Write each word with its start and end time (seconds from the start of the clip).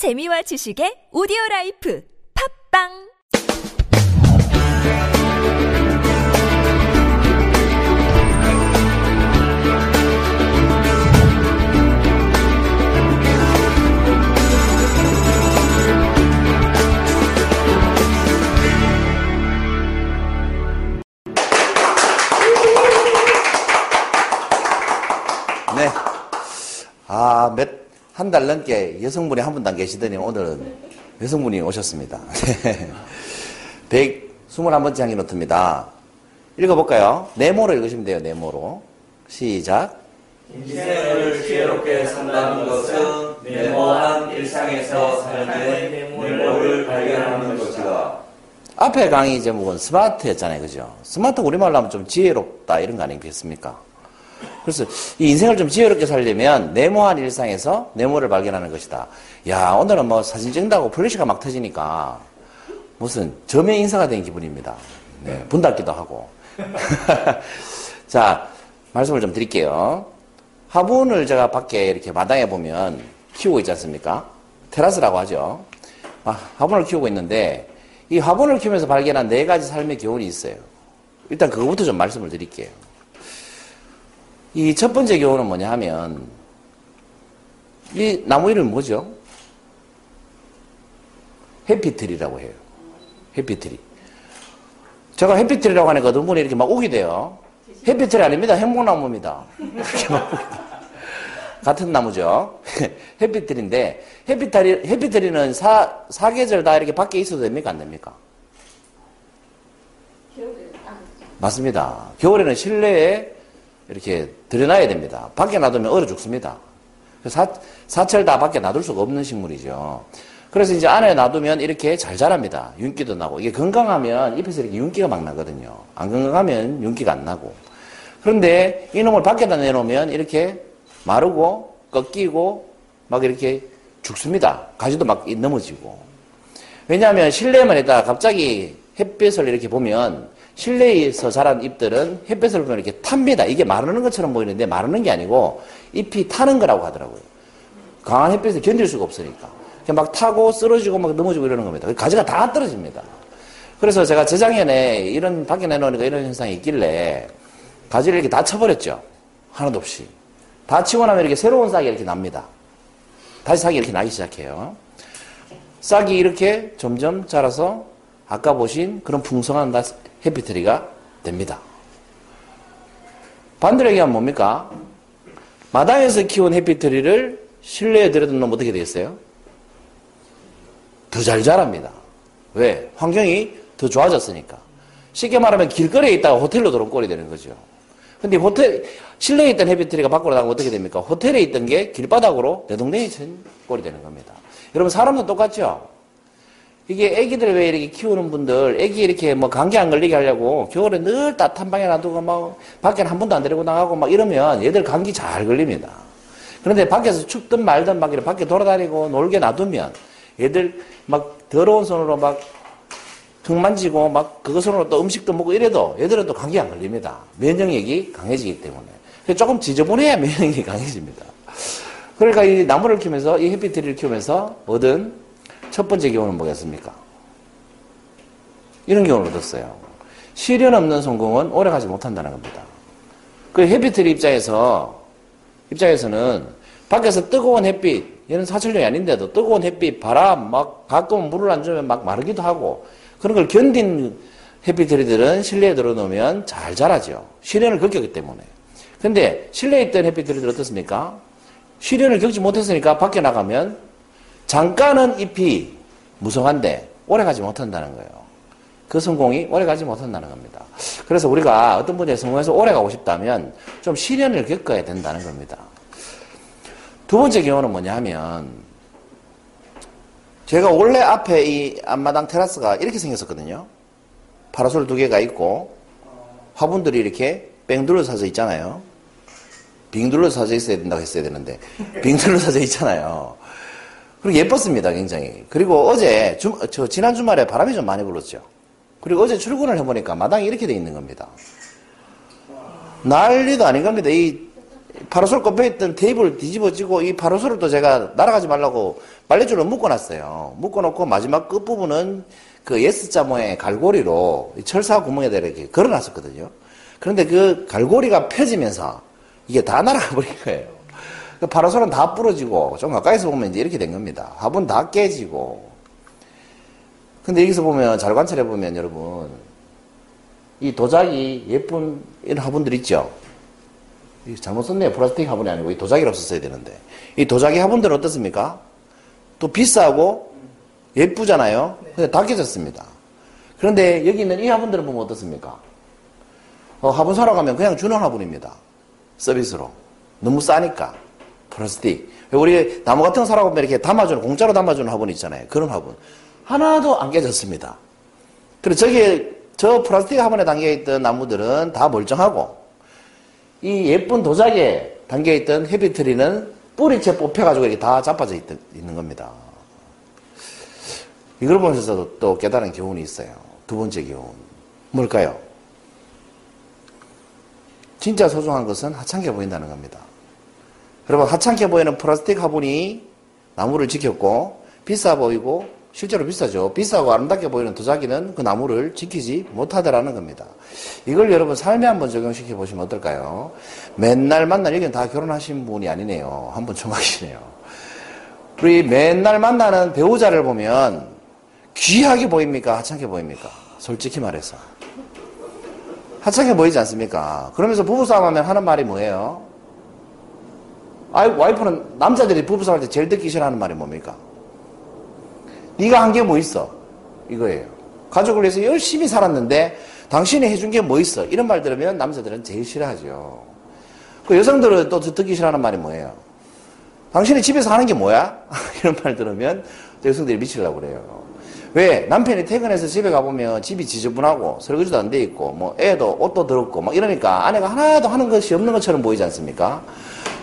재미와 0.00 0.40
지식의 0.48 1.12
오디오 1.12 1.36
라이프. 1.50 2.00
팝빵 2.32 3.09
한 28.20 28.30
달 28.30 28.46
넘게 28.46 28.98
여성분이 29.02 29.40
한 29.40 29.54
분도 29.54 29.70
안 29.70 29.76
계시더니 29.76 30.14
오늘은 30.18 30.60
여성분이 31.22 31.58
오셨습니다. 31.62 32.20
네. 33.88 34.22
121번째 34.46 35.00
항의 35.00 35.16
노트입니다. 35.16 35.88
읽어볼까요? 36.58 37.30
네모로 37.36 37.72
읽으시면 37.72 38.04
돼요, 38.04 38.20
네모로. 38.20 38.82
시작. 39.26 39.98
인생을 40.54 41.42
지혜롭게 41.44 42.04
산다는 42.04 42.66
것은 42.68 43.36
네모한 43.42 44.32
일상에서 44.32 45.22
삶의 45.22 45.90
네모를 45.90 46.86
발견하는 46.88 47.58
것이다. 47.58 48.18
앞에 48.76 49.08
강의 49.08 49.42
제목은 49.42 49.78
스마트였잖아요, 49.78 50.60
그죠? 50.60 50.94
스마트 51.04 51.40
우리말로 51.40 51.78
하면 51.78 51.88
좀 51.88 52.06
지혜롭다, 52.06 52.80
이런 52.80 52.98
거 52.98 53.04
아니겠습니까? 53.04 53.80
그래서 54.70 54.84
이 55.18 55.30
인생을 55.30 55.56
좀 55.56 55.68
지혜롭게 55.68 56.06
살려면 56.06 56.72
네모한 56.72 57.18
일상에서 57.18 57.90
네모를 57.94 58.28
발견하는 58.28 58.70
것이다. 58.70 59.08
야, 59.48 59.72
오늘은 59.72 60.06
뭐 60.06 60.22
사진 60.22 60.52
찍는다고 60.52 60.90
플래시가 60.90 61.24
막 61.24 61.40
터지니까 61.40 62.20
무슨 62.98 63.34
점의 63.48 63.80
인사가 63.80 64.06
된 64.06 64.22
기분입니다. 64.22 64.74
네, 65.24 65.44
분닫기도 65.48 65.90
하고. 65.90 66.28
자, 68.06 68.48
말씀을 68.92 69.20
좀 69.20 69.32
드릴게요. 69.32 70.06
화분을 70.68 71.26
제가 71.26 71.50
밖에 71.50 71.88
이렇게 71.88 72.12
마당에 72.12 72.48
보면 72.48 73.02
키우고 73.34 73.58
있지 73.60 73.72
않습니까? 73.72 74.24
테라스라고 74.70 75.18
하죠. 75.18 75.64
아, 76.24 76.38
화분을 76.58 76.84
키우고 76.84 77.08
있는데 77.08 77.68
이 78.08 78.18
화분을 78.18 78.58
키우면서 78.58 78.86
발견한 78.86 79.28
네 79.28 79.44
가지 79.46 79.66
삶의 79.66 79.98
교훈이 79.98 80.26
있어요. 80.26 80.54
일단 81.28 81.50
그거부터 81.50 81.84
좀 81.84 81.96
말씀을 81.96 82.28
드릴게요. 82.28 82.68
이 84.54 84.74
첫 84.74 84.92
번째 84.92 85.18
교훈은 85.18 85.46
뭐냐 85.46 85.70
하면, 85.72 86.26
이 87.94 88.22
나무 88.26 88.50
이름이 88.50 88.70
뭐죠? 88.70 89.12
해피트리라고 91.68 92.40
해요. 92.40 92.50
해피트리. 93.36 93.78
제가 95.16 95.34
해피트리라고 95.36 95.88
하니까 95.90 96.08
어떤 96.08 96.26
분이 96.26 96.40
이렇게 96.40 96.54
막 96.54 96.70
오게 96.70 96.88
돼요. 96.88 97.38
해피트리 97.86 98.22
아닙니다. 98.22 98.54
행복나무입니다. 98.54 99.44
같은 101.62 101.92
나무죠. 101.92 102.60
해피트리인데, 103.20 104.04
해피트리, 104.28 104.88
해피트리는 104.88 105.52
사, 105.52 106.04
사계절 106.08 106.64
다 106.64 106.76
이렇게 106.76 106.92
밖에 106.92 107.20
있어도 107.20 107.42
됩니까? 107.42 107.70
안 107.70 107.78
됩니까? 107.78 108.14
맞습니다. 111.38 112.10
겨울에는 112.18 112.54
실내에 112.54 113.32
이렇게 113.90 114.30
들여놔야 114.48 114.88
됩니다. 114.88 115.28
밖에 115.34 115.58
놔두면 115.58 115.90
얼어 115.90 116.06
죽습니다. 116.06 116.56
사, 117.26 117.46
사철 117.86 118.24
다 118.24 118.38
밖에 118.38 118.60
놔둘 118.60 118.82
수가 118.82 119.02
없는 119.02 119.22
식물이죠. 119.24 120.04
그래서 120.50 120.74
이제 120.74 120.86
안에 120.86 121.14
놔두면 121.14 121.60
이렇게 121.60 121.96
잘 121.96 122.16
자랍니다. 122.16 122.72
윤기도 122.78 123.14
나고. 123.14 123.40
이게 123.40 123.52
건강하면 123.52 124.38
잎에서 124.38 124.62
이렇게 124.62 124.76
윤기가 124.76 125.08
막 125.08 125.22
나거든요. 125.22 125.76
안 125.94 126.10
건강하면 126.10 126.82
윤기가 126.82 127.12
안 127.12 127.24
나고. 127.24 127.52
그런데 128.22 128.88
이놈을 128.92 129.22
밖에다 129.22 129.56
내놓으면 129.56 130.10
이렇게 130.10 130.60
마르고 131.04 131.74
꺾이고 131.90 132.70
막 133.08 133.24
이렇게 133.24 133.62
죽습니다. 134.02 134.66
가지도 134.78 135.04
막 135.04 135.28
넘어지고. 135.28 135.98
왜냐하면 136.88 137.30
실내에만 137.30 137.78
있다가 137.78 138.04
갑자기 138.04 138.76
햇빛을 138.98 139.48
이렇게 139.48 139.68
보면 139.68 140.28
실내에서 140.54 141.30
자란 141.30 141.62
잎들은 141.62 142.22
햇빛을 142.28 142.62
보면 142.62 142.78
이렇게 142.80 142.92
탑니다. 143.00 143.44
이게 143.44 143.64
마르는 143.64 144.02
것처럼 144.02 144.32
보이는데 144.32 144.66
마르는 144.66 145.02
게 145.02 145.10
아니고 145.10 145.62
잎이 145.92 146.28
타는 146.28 146.58
거라고 146.58 146.84
하더라고요. 146.86 147.20
강한 148.02 148.32
햇빛을 148.32 148.60
견딜 148.60 148.86
수가 148.86 149.04
없으니까. 149.04 149.48
막 149.88 150.12
타고 150.12 150.52
쓰러지고 150.52 150.98
막 150.98 151.14
넘어지고 151.14 151.46
이러는 151.46 151.64
겁니다. 151.64 151.92
가지가 151.92 152.24
다 152.24 152.52
떨어집니다. 152.52 153.02
그래서 153.80 154.04
제가 154.04 154.24
재작년에 154.24 155.00
이런 155.00 155.46
밖에 155.46 155.66
내놓으니까 155.66 156.04
이런 156.04 156.24
현상이 156.24 156.54
있길래 156.54 157.26
가지를 157.88 158.18
이렇게 158.18 158.28
다 158.28 158.44
쳐버렸죠. 158.44 159.00
하나도 159.52 159.78
없이. 159.78 160.06
다 160.66 160.84
치고 160.84 161.06
나면 161.06 161.20
이렇게 161.20 161.34
새로운 161.34 161.68
싹이 161.70 161.88
이렇게 161.88 162.04
납니다. 162.04 162.44
다시 163.42 163.62
싹이 163.62 163.76
이렇게 163.76 163.90
나기 163.90 164.10
시작해요. 164.10 164.76
싹이 165.80 166.16
이렇게 166.16 166.72
점점 166.76 167.26
자라서 167.26 167.86
아까 168.28 168.52
보신 168.52 169.00
그런 169.02 169.22
풍성한 169.22 169.72
해피트리가 170.24 170.88
됩니다. 171.22 171.60
반대로 173.58 173.90
얘기하면 173.90 174.12
뭡니까? 174.12 174.70
마당에서 175.72 176.22
키운 176.22 176.54
해피트리를 176.54 177.40
실내에 177.62 178.10
들여놓으면 178.10 178.52
어떻게 178.52 178.72
되겠어요? 178.72 179.16
더 181.10 181.20
잘 181.22 181.42
자랍니다. 181.42 181.90
왜? 182.54 182.90
환경이 182.96 183.50
더 183.76 183.88
좋아졌으니까. 183.88 184.58
쉽게 185.12 185.38
말하면 185.38 185.68
길거리에 185.68 186.12
있다가 186.12 186.38
호텔로 186.38 186.70
들어온 186.70 186.88
꼴이 186.88 187.08
되는 187.08 187.28
거죠. 187.28 187.54
근데 188.20 188.36
호텔, 188.36 188.84
실내에 189.18 189.50
있던 189.50 189.68
해피트리가 189.68 190.08
밖으로 190.08 190.34
나가면 190.34 190.52
어떻게 190.52 190.70
됩니까? 190.70 191.00
호텔에 191.00 191.40
있던 191.42 191.66
게 191.66 191.90
길바닥으로 191.92 192.66
내동댕이 192.68 193.10
친 193.10 193.44
꼴이 193.66 193.82
되는 193.82 194.02
겁니다. 194.02 194.34
여러분, 194.74 194.90
사람도 194.90 195.26
똑같죠? 195.26 195.88
이게 196.90 197.20
애기들 197.20 197.54
왜 197.54 197.68
이렇게 197.68 197.88
키우는 197.88 198.30
분들, 198.32 198.80
애기 198.80 199.02
이렇게 199.02 199.32
뭐 199.32 199.48
감기 199.48 199.78
안 199.78 199.90
걸리게 199.90 200.14
하려고 200.14 200.68
겨울에 200.72 200.98
늘 200.98 201.36
따뜻한 201.36 201.70
방에 201.70 201.86
놔두고 201.86 202.20
막 202.20 202.58
밖에 202.82 203.02
한 203.02 203.16
번도 203.18 203.36
안 203.36 203.42
데리고 203.42 203.62
나가고 203.62 203.94
막 203.94 204.10
이러면 204.10 204.62
얘들 204.64 204.82
감기 204.82 205.12
잘 205.12 205.46
걸립니다. 205.46 205.88
그런데 206.62 206.88
밖에서 206.88 207.24
춥든 207.26 207.64
말든 207.64 208.00
막 208.00 208.12
이렇게 208.12 208.24
밖에 208.24 208.44
돌아다니고 208.44 209.08
놀게 209.08 209.38
놔두면 209.38 209.92
얘들 210.40 210.80
막 211.06 211.38
더러운 211.48 211.84
손으로 211.84 212.16
막 212.16 212.60
흙 213.50 213.56
만지고 213.56 214.08
막 214.08 214.42
그것으로 214.42 214.88
또 214.88 215.00
음식도 215.00 215.32
먹고 215.32 215.52
이래도 215.52 215.96
얘들은 215.98 216.26
또 216.26 216.32
감기 216.32 216.58
안 216.58 216.68
걸립니다. 216.68 217.18
면역력이 217.38 218.12
강해지기 218.12 218.60
때문에. 218.60 219.34
조금 219.36 219.58
지저분해야 219.60 220.16
면역력이 220.18 220.62
강해집니다. 220.62 221.24
그러니까 222.18 222.44
이 222.44 222.64
나무를 222.64 222.98
키우면서 222.98 223.38
이 223.38 223.50
햇빛트리를 223.50 223.96
키우면서 223.96 224.56
얻은 224.66 225.12
첫 225.70 225.88
번째 225.88 226.10
교훈은 226.10 226.36
뭐겠습니까? 226.36 226.92
이런 228.86 229.04
교훈을 229.04 229.28
얻었어요. 229.28 229.74
시련 230.34 230.74
없는 230.74 231.02
성공은 231.02 231.52
오래 231.52 231.70
가지 231.70 231.86
못한다는 231.86 232.30
겁니다. 232.30 232.62
그 233.52 233.62
햇빛트리 233.62 234.10
입장에서, 234.12 235.02
입장에서는 235.70 236.46
밖에서 236.88 237.28
뜨거운 237.28 237.64
햇빛, 237.64 238.04
얘는 238.30 238.44
사철용이 238.44 238.84
아닌데도 238.84 239.32
뜨거운 239.32 239.62
햇빛, 239.62 240.00
바람, 240.00 240.50
막 240.50 240.86
가끔 240.88 241.30
물을 241.30 241.50
안 241.50 241.62
주면 241.62 241.86
막 241.86 242.04
마르기도 242.04 242.42
하고 242.42 242.86
그런 243.20 243.34
걸 243.34 243.48
견딘 243.48 244.16
햇빛트리들은 244.66 245.42
실내에 245.42 245.74
들어놓으면 245.74 246.46
잘 246.46 246.74
자라죠. 246.74 247.26
시련을 247.42 247.78
겪었기 247.78 248.12
때문에. 248.12 248.42
근데 249.00 249.48
실내에 249.52 249.82
있던 249.84 250.04
햇빛트리들 250.04 250.48
어떻습니까? 250.48 251.18
시련을 251.80 252.18
겪지 252.18 252.40
못했으니까 252.40 252.98
밖에 252.98 253.20
나가면 253.20 253.89
잠깐은 254.50 255.20
잎이 255.20 255.72
무성한데 256.18 256.90
오래 257.06 257.22
가지 257.22 257.40
못한다는 257.40 257.94
거예요. 257.94 258.10
그 258.88 258.98
성공이 258.98 259.46
오래 259.48 259.64
가지 259.64 259.84
못한다는 259.84 260.28
겁니다. 260.28 260.64
그래서 261.06 261.28
우리가 261.28 261.76
어떤 261.76 261.96
분야에 261.96 262.16
성공해서 262.16 262.52
오래 262.52 262.72
가고 262.72 262.90
싶다면 262.90 263.54
좀 263.80 263.94
시련을 263.94 264.46
겪어야 264.46 264.84
된다는 264.84 265.22
겁니다. 265.22 265.56
두 267.06 267.18
번째 267.18 267.42
경우는 267.42 267.70
뭐냐 267.70 267.94
하면 267.94 268.50
제가 270.46 270.68
원래 270.68 270.98
앞에 270.98 271.44
이 271.44 271.80
앞마당 271.86 272.26
테라스가 272.26 272.74
이렇게 272.74 272.98
생겼었거든요. 272.98 273.66
파라솔 274.50 274.88
두 274.88 274.96
개가 274.96 275.20
있고 275.20 275.76
화분들이 276.54 276.98
이렇게 276.98 277.52
뺑 277.68 277.86
둘러서져 277.86 278.26
있잖아요. 278.26 278.82
빙 279.92 280.10
둘러서져 280.10 280.56
있어야 280.56 280.76
된다고 280.78 281.00
했어야 281.00 281.22
되는데 281.22 281.60
빙 282.02 282.16
둘러서져 282.16 282.58
있잖아요. 282.58 283.38
그리고 284.22 284.38
예뻤습니다, 284.38 284.92
굉장히. 284.92 285.44
그리고 285.48 285.88
어제, 285.88 286.36
주, 286.38 286.58
저, 286.70 286.86
지난 286.86 287.14
주말에 287.14 287.46
바람이 287.46 287.74
좀 287.74 287.86
많이 287.86 288.04
불었죠. 288.04 288.42
그리고 289.00 289.22
어제 289.22 289.38
출근을 289.38 289.78
해보니까 289.78 290.14
마당이 290.14 290.46
이렇게 290.46 290.66
돼 290.66 290.74
있는 290.74 290.92
겁니다. 290.92 291.28
난리도 293.02 293.64
아닌 293.64 293.82
겁니다. 293.82 294.10
이 294.10 294.38
파라솔 295.08 295.42
꼽혀 295.42 295.64
있던 295.64 295.94
테이블 295.94 296.36
뒤집어지고 296.36 297.00
이 297.02 297.16
파라솔을 297.16 297.58
또 297.58 297.68
제가 297.68 298.12
날아가지 298.16 298.46
말라고 298.46 299.00
빨래줄로 299.28 299.64
묶어놨어요. 299.64 300.56
묶어놓고 300.58 301.06
마지막 301.06 301.48
끝부분은 301.48 302.24
그 302.64 302.78
S자 302.78 303.24
모양의 303.24 303.56
갈고리로 303.56 304.54
철사 304.64 305.02
구멍에다 305.02 305.38
이렇게 305.38 305.68
걸어놨었거든요. 305.70 306.50
그런데 306.98 307.24
그 307.24 307.64
갈고리가 307.66 308.28
펴지면서 308.28 309.00
이게 309.48 309.62
다 309.62 309.80
날아가 309.80 310.14
버린 310.14 310.30
거예요. 310.44 310.79
그 311.40 311.46
파라솔은 311.46 311.88
다 311.88 312.14
부러지고 312.14 312.76
좀 312.78 312.92
가까이서 312.92 313.30
보면 313.30 313.50
이제 313.50 313.60
이렇게 313.60 313.78
된 313.78 313.90
겁니다. 313.92 314.32
화분 314.36 314.66
다 314.66 314.90
깨지고. 314.90 315.70
근데 317.24 317.42
여기서 317.42 317.62
보면 317.62 317.98
잘 317.98 318.14
관찰해 318.14 318.44
보면 318.44 318.76
여러분 318.76 319.30
이 320.60 320.74
도자기 320.74 321.46
예쁜 321.48 322.02
이런 322.22 322.44
화분들 322.44 322.74
있죠. 322.74 323.10
잘못 324.38 324.62
썼네요. 324.62 324.92
플라스틱 324.92 325.26
화분이 325.26 325.48
아니고 325.48 325.70
이 325.70 325.78
도자기라고 325.78 326.14
썼어야 326.14 326.40
되는데 326.40 326.78
이 327.16 327.26
도자기 327.26 327.58
화분들은 327.58 327.96
어떻습니까? 327.96 328.60
또 329.38 329.48
비싸고 329.48 330.34
예쁘잖아요. 330.94 331.78
근데 331.96 332.10
다 332.10 332.24
깨졌습니다. 332.26 332.84
그런데 333.58 334.06
여기 334.06 334.20
있는 334.20 334.38
이 334.40 334.48
화분들은 334.48 334.84
보면 334.84 335.02
어떻습니까? 335.02 335.58
어, 336.82 336.90
화분 336.90 337.14
사러 337.14 337.32
가면 337.34 337.56
그냥 337.56 337.76
주는 337.78 337.96
화분입니다. 337.96 338.54
서비스로. 339.16 339.70
너무 340.20 340.40
싸니까. 340.40 340.94
플라스틱. 341.50 342.10
우리 342.30 342.82
나무 342.84 343.02
같은 343.02 343.24
가면 343.24 343.56
이렇게 343.58 343.78
담아주는, 343.78 344.22
공짜로 344.22 344.52
담아주는 344.52 344.90
화분 344.90 345.10
있잖아요. 345.10 345.46
그런 345.48 345.68
화분. 345.68 345.96
하나도 346.44 347.00
안 347.00 347.10
깨졌습니다. 347.10 347.76
그리고 348.62 348.76
저기, 348.78 349.30
저 349.56 349.82
플라스틱 349.82 350.18
화분에 350.18 350.44
담겨있던 350.44 351.02
나무들은 351.02 351.72
다 351.72 351.88
멀쩡하고, 351.88 352.56
이 353.62 353.86
예쁜 353.86 354.22
도자기에 354.22 355.00
담겨있던 355.08 355.66
헤비트리는 355.66 356.54
뿌리채 356.76 357.18
뽑혀가지고 357.18 357.66
이렇게 357.66 357.78
다 357.78 358.00
자빠져 358.00 358.34
있, 358.34 358.44
는 358.72 358.94
겁니다. 358.94 359.30
이걸 361.40 361.58
보면서 361.58 362.08
또 362.18 362.38
깨달은 362.38 362.72
교훈이 362.72 363.02
있어요. 363.02 363.34
두 363.66 363.76
번째 363.76 364.04
교훈. 364.04 364.32
뭘까요? 364.90 365.38
진짜 367.98 368.28
소중한 368.28 368.66
것은 368.66 368.94
하찮게 368.94 369.30
보인다는 369.32 369.68
겁니다. 369.68 369.98
여러분, 371.10 371.26
하찮게 371.26 371.66
보이는 371.66 371.98
플라스틱 371.98 372.40
화분이 372.40 373.02
나무를 373.56 373.88
지켰고, 373.88 374.62
비싸 374.84 375.16
보이고, 375.16 375.66
실제로 375.90 376.24
비싸죠. 376.24 376.72
비싸고 376.72 377.12
아름답게 377.12 377.48
보이는 377.48 377.74
도자기는 377.74 378.36
그 378.36 378.42
나무를 378.42 378.94
지키지 378.94 379.46
못하더라는 379.50 380.14
겁니다. 380.14 380.46
이걸 381.06 381.32
여러분 381.32 381.56
삶에 381.56 381.84
한번 381.84 382.08
적용시켜 382.08 382.54
보시면 382.54 382.84
어떨까요? 382.84 383.50
맨날 383.96 384.46
만날 384.46 384.72
여기는 384.74 384.92
다 384.92 385.08
결혼하신 385.08 385.66
분이 385.66 385.88
아니네요. 385.88 386.52
한번 386.54 386.76
청하시네요. 386.76 387.40
우리 388.62 388.84
맨날 388.84 389.40
만나는 389.40 389.92
배우자를 389.92 390.44
보면 390.44 391.08
귀하게 391.74 392.28
보입니까? 392.28 392.78
하찮게 392.78 393.08
보입니까? 393.08 393.50
솔직히 393.78 394.20
말해서. 394.20 394.56
하찮게 396.20 396.54
보이지 396.54 396.78
않습니까? 396.78 397.50
그러면서 397.56 397.82
부부싸움 397.82 398.26
하면 398.26 398.44
하는 398.44 398.62
말이 398.62 398.84
뭐예요? 398.84 399.49
아이, 401.12 401.28
와이프는 401.30 401.98
남자들이 401.98 402.46
부부싸움 402.46 402.78
할때 402.78 402.88
제일 402.90 403.08
듣기 403.08 403.28
싫어하는 403.28 403.58
말이 403.58 403.74
뭡니까? 403.74 404.14
네가 405.76 406.02
한 406.02 406.12
게 406.12 406.22
뭐 406.22 406.38
있어? 406.38 406.70
이거예요. 407.28 407.66
가족을 408.10 408.42
위해서 408.42 408.62
열심히 408.62 409.08
살았는데 409.08 409.78
당신이 410.08 410.46
해준 410.46 410.70
게 410.70 410.80
뭐 410.80 411.00
있어? 411.00 411.24
이런 411.26 411.46
말 411.46 411.62
들으면 411.62 411.96
남자들은 411.98 412.44
제일 412.44 412.64
싫어하죠. 412.64 413.42
그 414.26 414.36
여성들은 414.36 414.88
또 414.88 415.00
듣기 415.00 415.34
싫어하는 415.34 415.60
말이 415.60 415.76
뭐예요? 415.76 416.12
당신이 417.12 417.42
집에서 417.42 417.70
하는 417.72 417.86
게 417.86 417.94
뭐야? 417.94 418.36
이런 418.82 418.96
말 419.02 419.16
들으면 419.16 419.64
여성들이 420.04 420.38
미치려고 420.38 420.80
그래요. 420.80 421.20
왜? 421.72 422.00
남편이 422.08 422.44
퇴근해서 422.44 422.86
집에 422.88 423.10
가보면 423.10 423.62
집이 423.62 423.86
지저분하고 423.86 424.58
설거지도 424.60 424.98
안 424.98 425.08
돼 425.10 425.20
있고 425.22 425.52
뭐 425.52 425.76
애도 425.78 426.16
옷도 426.20 426.46
더럽고 426.46 426.80
막 426.80 426.94
이러니까 426.96 427.46
아내가 427.46 427.68
하나도 427.68 428.08
하는 428.08 428.28
것이 428.28 428.54
없는 428.54 428.72
것처럼 428.72 429.02
보이지 429.02 429.22
않습니까? 429.24 429.80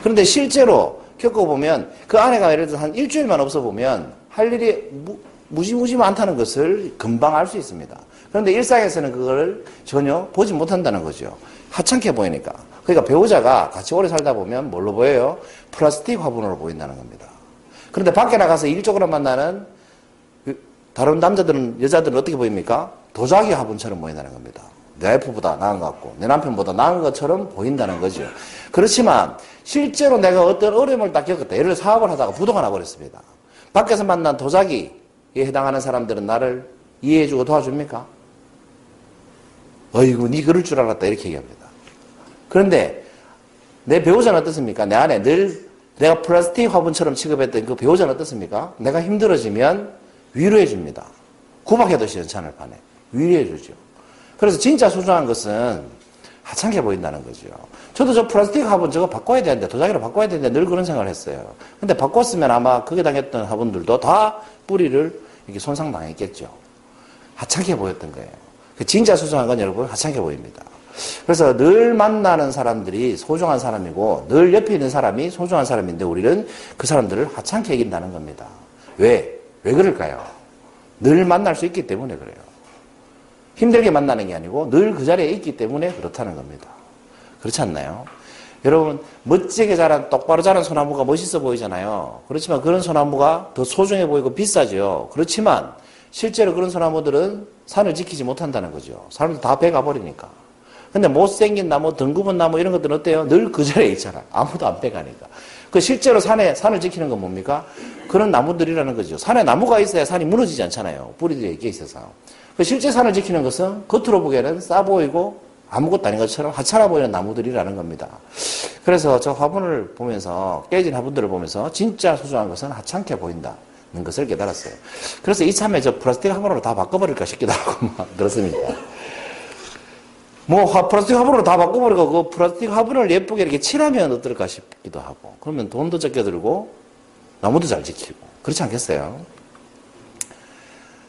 그런데 0.07 0.23
실제로 0.23 1.01
겪어보면 1.17 1.91
그 2.07 2.17
아내가 2.17 2.53
예를 2.53 2.67
들어서 2.67 2.81
한 2.81 2.95
일주일만 2.95 3.41
없어 3.41 3.59
보면 3.59 4.13
할 4.29 4.53
일이 4.53 4.87
무, 4.89 5.17
무지무지 5.49 5.97
많다는 5.97 6.37
것을 6.37 6.93
금방 6.97 7.35
알 7.35 7.45
수 7.45 7.57
있습니다. 7.57 7.99
그런데 8.29 8.53
일상에서는 8.53 9.11
그걸 9.11 9.65
전혀 9.83 10.25
보지 10.31 10.53
못한다는 10.53 11.03
거죠. 11.03 11.35
하찮게 11.71 12.13
보이니까. 12.13 12.53
그러니까 12.85 13.05
배우자가 13.05 13.69
같이 13.69 13.93
오래 13.95 14.07
살다 14.07 14.31
보면 14.31 14.71
뭘로 14.71 14.93
보여요? 14.93 15.39
플라스틱 15.71 16.21
화분으로 16.21 16.57
보인다는 16.57 16.95
겁니다. 16.95 17.27
그런데 17.91 18.13
밖에 18.13 18.37
나가서 18.37 18.67
일적으로 18.67 19.07
만나는 19.07 19.65
그 20.45 20.57
다른 20.93 21.19
남자들은, 21.19 21.81
여자들은 21.81 22.17
어떻게 22.17 22.37
보입니까? 22.37 22.93
도자기 23.11 23.51
화분처럼 23.51 23.99
보인다는 23.99 24.31
겁니다. 24.31 24.63
내 24.99 25.07
와이프보다 25.09 25.57
나은 25.57 25.79
것 25.79 25.87
같고, 25.87 26.15
내 26.19 26.27
남편보다 26.27 26.73
나은 26.73 27.01
것처럼 27.01 27.49
보인다는 27.49 27.99
거죠. 28.01 28.23
그렇지만, 28.71 29.37
실제로 29.63 30.17
내가 30.17 30.43
어떤 30.43 30.73
어려움을 30.73 31.11
딱 31.11 31.25
겪었다. 31.25 31.55
예를 31.55 31.73
들어 31.73 31.75
사업을 31.75 32.09
하다가 32.11 32.31
부도가 32.33 32.61
나버렸습니다. 32.61 33.21
밖에서 33.73 34.03
만난 34.03 34.37
도자기에 34.37 34.91
해당하는 35.37 35.79
사람들은 35.79 36.25
나를 36.25 36.69
이해해주고 37.01 37.45
도와줍니까? 37.45 38.05
어이구, 39.93 40.29
니 40.29 40.41
그럴 40.41 40.63
줄 40.63 40.79
알았다. 40.79 41.05
이렇게 41.05 41.25
얘기합니다. 41.25 41.67
그런데 42.49 43.03
내 43.83 44.01
배우자는 44.01 44.39
어떻습니까? 44.41 44.85
내 44.85 44.95
안에 44.95 45.21
늘 45.21 45.67
내가 45.97 46.21
플라스틱 46.21 46.73
화분처럼 46.73 47.15
취급했던 47.15 47.65
그 47.65 47.75
배우자는 47.75 48.13
어떻습니까? 48.13 48.73
내가 48.77 49.01
힘들어지면 49.01 49.93
위로해줍니다. 50.33 51.05
구박해도 51.63 52.05
시원찮을 52.05 52.53
판에. 52.55 52.73
위로해주죠. 53.11 53.73
그래서 54.37 54.57
진짜 54.57 54.89
소중한 54.89 55.25
것은 55.25 55.83
하찮게 56.43 56.81
보인다는 56.81 57.23
거죠. 57.25 57.47
저도 57.93 58.13
저 58.13 58.27
플라스틱 58.27 58.61
화분 58.61 58.89
저거 58.89 59.07
바꿔야 59.07 59.41
되는데, 59.43 59.67
도자기로 59.67 59.99
바꿔야 59.99 60.27
되는데 60.27 60.49
늘 60.49 60.65
그런 60.65 60.85
생각을 60.85 61.09
했어요. 61.09 61.53
근데 61.79 61.95
바꿨으면 61.95 62.49
아마 62.49 62.83
거기에 62.85 63.03
당했던 63.03 63.45
화분들도 63.45 63.99
다 63.99 64.37
뿌리를 64.65 65.19
이렇게 65.47 65.59
손상당했겠죠. 65.59 66.47
하찮게 67.35 67.75
보였던 67.75 68.11
거예요. 68.13 68.29
그 68.77 68.85
진짜 68.85 69.15
소중한 69.15 69.47
건 69.47 69.59
여러분 69.59 69.85
하찮게 69.87 70.19
보입니다. 70.21 70.63
그래서 71.25 71.55
늘 71.55 71.93
만나는 71.93 72.51
사람들이 72.51 73.17
소중한 73.17 73.59
사람이고 73.59 74.27
늘 74.29 74.53
옆에 74.53 74.73
있는 74.73 74.89
사람이 74.89 75.29
소중한 75.29 75.65
사람인데 75.65 76.05
우리는 76.05 76.47
그 76.75 76.87
사람들을 76.87 77.29
하찮게 77.35 77.73
여긴다는 77.73 78.13
겁니다. 78.13 78.45
왜? 78.97 79.39
왜 79.63 79.73
그럴까요? 79.73 80.23
늘 80.99 81.25
만날 81.25 81.55
수 81.55 81.65
있기 81.65 81.85
때문에 81.85 82.15
그래요. 82.15 82.46
힘들게 83.57 83.91
만나는 83.91 84.27
게 84.27 84.35
아니고 84.35 84.69
늘 84.69 84.93
그 84.95 85.03
자리에 85.05 85.29
있기 85.31 85.57
때문에 85.57 85.91
그렇다는 85.93 86.35
겁니다. 86.35 86.67
그렇지 87.41 87.61
않나요? 87.61 88.05
여러분 88.65 88.99
멋지게 89.23 89.75
자란 89.75 90.09
똑바로 90.09 90.41
자란 90.41 90.63
소나무가 90.63 91.03
멋있어 91.03 91.39
보이잖아요. 91.39 92.21
그렇지만 92.27 92.61
그런 92.61 92.81
소나무가 92.81 93.51
더 93.53 93.63
소중해 93.63 94.07
보이고 94.07 94.33
비싸죠. 94.33 95.09
그렇지만 95.11 95.71
실제로 96.11 96.53
그런 96.55 96.69
소나무들은 96.69 97.47
산을 97.67 97.93
지키지 97.93 98.23
못한다는 98.23 98.71
거죠. 98.71 99.05
사람들 99.09 99.41
다 99.41 99.59
베가 99.59 99.83
버리니까. 99.83 100.29
근데 100.91 101.07
못생긴 101.07 101.67
나무, 101.69 101.95
덩굽은 101.95 102.37
나무 102.37 102.59
이런 102.59 102.71
것들은 102.73 102.95
어때요? 102.95 103.27
늘 103.27 103.51
그 103.51 103.63
자리에 103.63 103.89
있잖아. 103.89 104.23
아무도 104.31 104.65
안 104.65 104.79
빼가니까. 104.79 105.27
그 105.69 105.79
실제로 105.79 106.19
산에 106.19 106.55
산을 106.55 106.79
지키는 106.79 107.09
건 107.09 107.19
뭡니까? 107.19 107.65
그런 108.07 108.31
나무들이라는 108.31 108.95
거죠. 108.95 109.17
산에 109.17 109.43
나무가 109.43 109.79
있어야 109.79 110.05
산이 110.05 110.25
무너지지 110.25 110.63
않잖아요. 110.63 111.13
뿌리들이 111.17 111.49
이렇게 111.51 111.67
있어서. 111.67 112.09
그 112.57 112.63
실제 112.63 112.91
산을 112.91 113.13
지키는 113.13 113.43
것은 113.43 113.87
겉으로 113.87 114.21
보기에는 114.23 114.59
싸 114.59 114.83
보이고 114.83 115.39
아무것도 115.69 116.07
아닌 116.07 116.19
것처럼 116.19 116.51
하찮아 116.51 116.87
보이는 116.87 117.11
나무들이라는 117.11 117.75
겁니다. 117.75 118.07
그래서 118.83 119.19
저 119.19 119.31
화분을 119.31 119.93
보면서 119.95 120.65
깨진 120.71 120.95
화분들을 120.95 121.27
보면서 121.29 121.71
진짜 121.71 122.15
소중한 122.15 122.49
것은 122.49 122.71
하찮게 122.71 123.17
보인다는 123.17 124.03
것을 124.03 124.25
깨달았어요. 124.25 124.73
그래서 125.21 125.43
이참에 125.43 125.81
저 125.81 125.99
플라스틱 125.99 126.31
화분으로 126.31 126.61
다 126.61 126.73
바꿔버릴까 126.73 127.25
싶기도 127.25 127.51
하고 127.51 127.85
막 127.97 128.17
그렇습니다. 128.17 128.57
뭐 130.47 130.63
화, 130.63 130.87
플라스틱 130.87 131.15
화분으로 131.15 131.43
다 131.43 131.57
바꿔버리고 131.57 132.09
그 132.09 132.29
플라스틱 132.35 132.71
화분을 132.71 133.11
예쁘게 133.11 133.43
이렇게 133.43 133.59
칠하면 133.59 134.13
어떨까 134.13 134.47
싶기도 134.47 134.99
하고 134.99 135.35
그러면 135.41 135.69
돈도 135.69 135.99
적게 135.99 136.23
들고 136.23 136.71
나무도 137.41 137.67
잘 137.67 137.83
지키고 137.83 138.17
그렇지 138.41 138.63
않겠어요? 138.63 139.36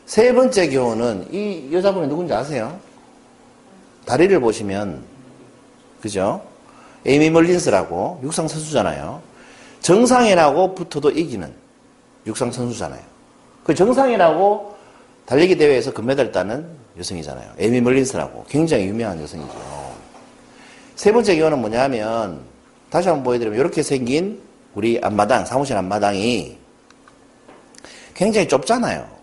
세 0.08 0.32
번째 0.32 0.70
교훈은 0.70 1.28
이 1.30 1.68
여자분이 1.70 2.08
누군지 2.08 2.32
아세요? 2.32 2.80
다리를 4.06 4.40
보시면 4.40 5.04
그죠? 6.00 6.42
에이미 7.04 7.28
멀린스라고 7.28 8.20
육상 8.22 8.48
선수잖아요. 8.48 9.20
정상인하고 9.80 10.74
붙어도 10.74 11.10
이기는 11.10 11.52
육상 12.26 12.50
선수잖아요. 12.50 13.02
그 13.64 13.74
정상인하고 13.74 14.74
달리기 15.26 15.58
대회에서 15.58 15.92
금메달 15.92 16.32
따는 16.32 16.66
여성이잖아요. 16.98 17.52
에미 17.58 17.82
멀린스라고 17.82 18.46
굉장히 18.48 18.86
유명한 18.86 19.20
여성이죠. 19.20 19.54
세 20.96 21.12
번째 21.12 21.36
교훈은 21.36 21.58
뭐냐면 21.58 22.40
다시 22.88 23.08
한번 23.08 23.24
보여드리면 23.24 23.60
이렇게 23.60 23.82
생긴 23.82 24.40
우리 24.74 24.98
앞마당, 25.02 25.44
사무실 25.44 25.76
앞마당이 25.76 26.56
굉장히 28.14 28.48
좁잖아요. 28.48 29.17